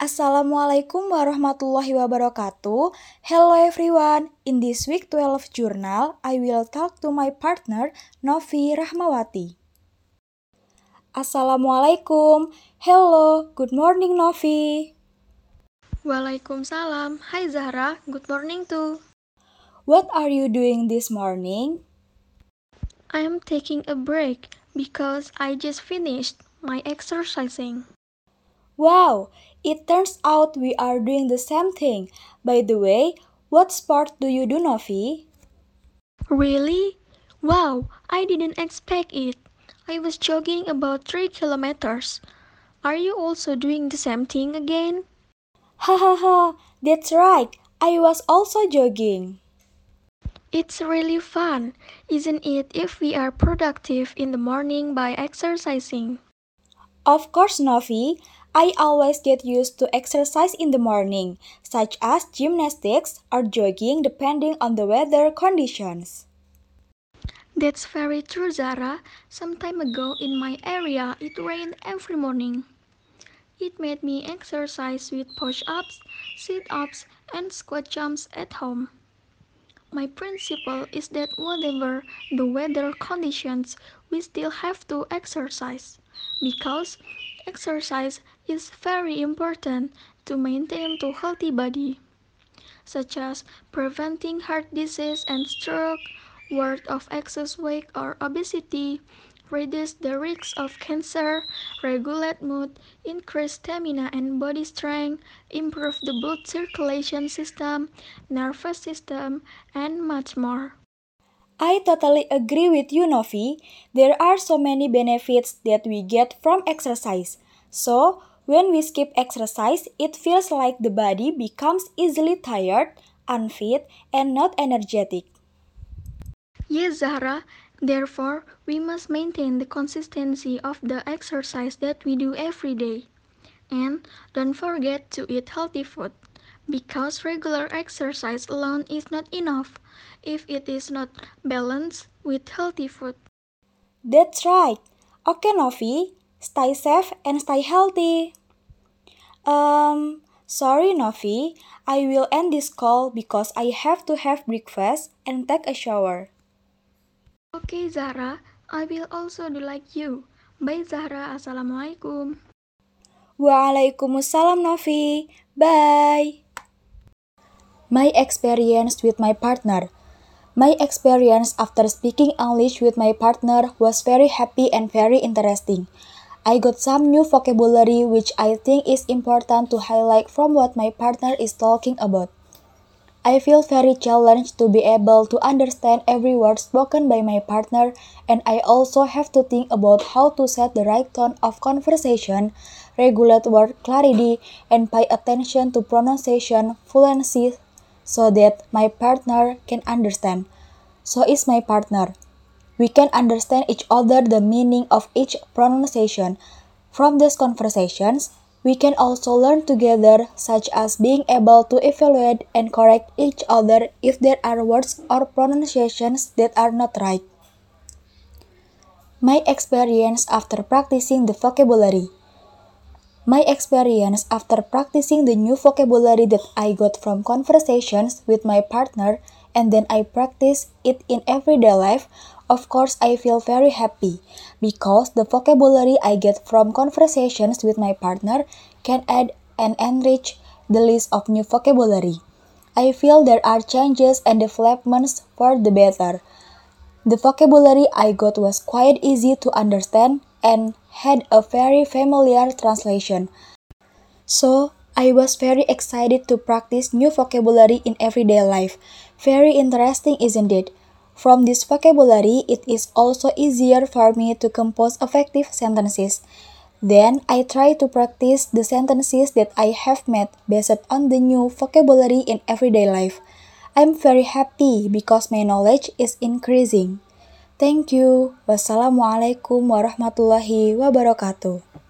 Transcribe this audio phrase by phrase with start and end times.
[0.00, 2.96] Assalamualaikum warahmatullahi wabarakatuh.
[3.20, 4.32] Hello everyone.
[4.48, 7.92] In this week 12 journal, I will talk to my partner
[8.24, 9.60] Novi Rahmawati.
[11.12, 12.48] Assalamualaikum.
[12.80, 14.96] Hello, good morning Novi.
[16.00, 17.20] Waalaikumsalam.
[17.36, 19.04] Hi Zahra, good morning too.
[19.84, 21.84] What are you doing this morning?
[23.12, 27.84] I am taking a break because I just finished my exercising.
[28.80, 29.28] Wow,
[29.62, 32.08] it turns out we are doing the same thing.
[32.42, 33.12] By the way,
[33.50, 35.26] what sport do you do, Novi?
[36.30, 36.96] Really?
[37.42, 39.36] Wow, I didn't expect it.
[39.86, 42.22] I was jogging about 3 kilometers.
[42.82, 45.04] Are you also doing the same thing again?
[45.84, 47.52] Ha ha ha, that's right.
[47.82, 49.40] I was also jogging.
[50.52, 51.76] It's really fun,
[52.08, 56.18] isn't it, if we are productive in the morning by exercising?
[57.06, 58.20] Of course, Novi.
[58.54, 64.56] I always get used to exercise in the morning, such as gymnastics or jogging depending
[64.60, 66.26] on the weather conditions.
[67.56, 69.00] That's very true, Zahra.
[69.28, 72.64] Some time ago in my area, it rained every morning.
[73.58, 76.00] It made me exercise with push ups,
[76.36, 78.88] sit ups, and squat jumps at home.
[79.92, 83.76] My principle is that whatever the weather conditions,
[84.10, 85.98] we still have to exercise
[86.40, 86.98] because
[87.46, 89.92] exercise is very important
[90.26, 92.00] to maintain a healthy body,
[92.84, 96.10] such as preventing heart disease and stroke,
[96.48, 99.00] word of excess weight or obesity,
[99.50, 101.44] reduce the risk of cancer,
[101.82, 107.88] regulate mood, increase stamina and body strength, improve the blood circulation system,
[108.28, 109.42] nervous system,
[109.74, 110.74] and much more.
[111.60, 113.58] I totally agree with you, Novi.
[113.94, 117.38] There are so many benefits that we get from exercise.
[117.70, 122.94] So, when we skip exercise, it feels like the body becomes easily tired,
[123.28, 125.24] unfit, and not energetic.
[126.68, 127.44] Yes, Zahra.
[127.80, 133.06] Therefore, we must maintain the consistency of the exercise that we do every day.
[133.70, 136.12] And don't forget to eat healthy food,
[136.68, 139.78] because regular exercise alone is not enough
[140.22, 141.08] if it is not
[141.44, 143.14] balanced with healthy food.
[144.04, 144.78] That's right.
[145.26, 148.34] Okay, Novi, stay safe and stay healthy.
[149.46, 151.54] Um, sorry, Novi,
[151.86, 156.30] I will end this call because I have to have breakfast and take a shower.
[157.50, 158.38] Okay, Zahra,
[158.70, 160.22] I will also do like you.
[160.62, 161.34] Bye, Zahra.
[161.34, 162.38] Assalamualaikum.
[163.42, 165.26] Waalaikumsalam, Novi.
[165.58, 166.46] Bye.
[167.90, 169.90] My experience with my partner.
[170.54, 175.90] My experience after speaking English with my partner was very happy and very interesting.
[176.46, 180.94] I got some new vocabulary which I think is important to highlight from what my
[180.94, 182.30] partner is talking about.
[183.22, 187.92] I feel very challenged to be able to understand every word spoken by my partner,
[188.26, 192.52] and I also have to think about how to set the right tone of conversation,
[192.96, 197.54] regulate word clarity, and pay attention to pronunciation fluency
[198.04, 200.46] so that my partner can understand.
[201.04, 202.14] So is my partner.
[202.78, 206.38] We can understand each other the meaning of each pronunciation.
[206.90, 208.30] From these conversations,
[208.62, 213.88] we can also learn together, such as being able to evaluate and correct each other
[214.02, 217.22] if there are words or pronunciations that are not right.
[219.20, 222.08] My experience after practicing the vocabulary.
[223.26, 229.20] My experience after practicing the new vocabulary that I got from conversations with my partner
[229.54, 232.08] and then I practice it in everyday life,
[232.48, 234.20] of course I feel very happy
[234.60, 238.44] because the vocabulary I get from conversations with my partner
[238.82, 242.16] can add and enrich the list of new vocabulary.
[242.76, 246.20] I feel there are changes and developments for the better.
[247.04, 253.28] The vocabulary I got was quite easy to understand and had a very familiar translation.
[254.26, 258.76] So, I was very excited to practice new vocabulary in everyday life.
[259.16, 260.76] Very interesting, isn't it?
[261.16, 266.20] From this vocabulary, it is also easier for me to compose effective sentences.
[266.84, 271.48] Then I try to practice the sentences that I have made based on the new
[271.48, 273.24] vocabulary in everyday life.
[273.72, 277.00] I'm very happy because my knowledge is increasing.
[277.56, 278.36] Thank you.
[278.44, 281.88] Wassalamualaikum warahmatullahi wabarakatuh.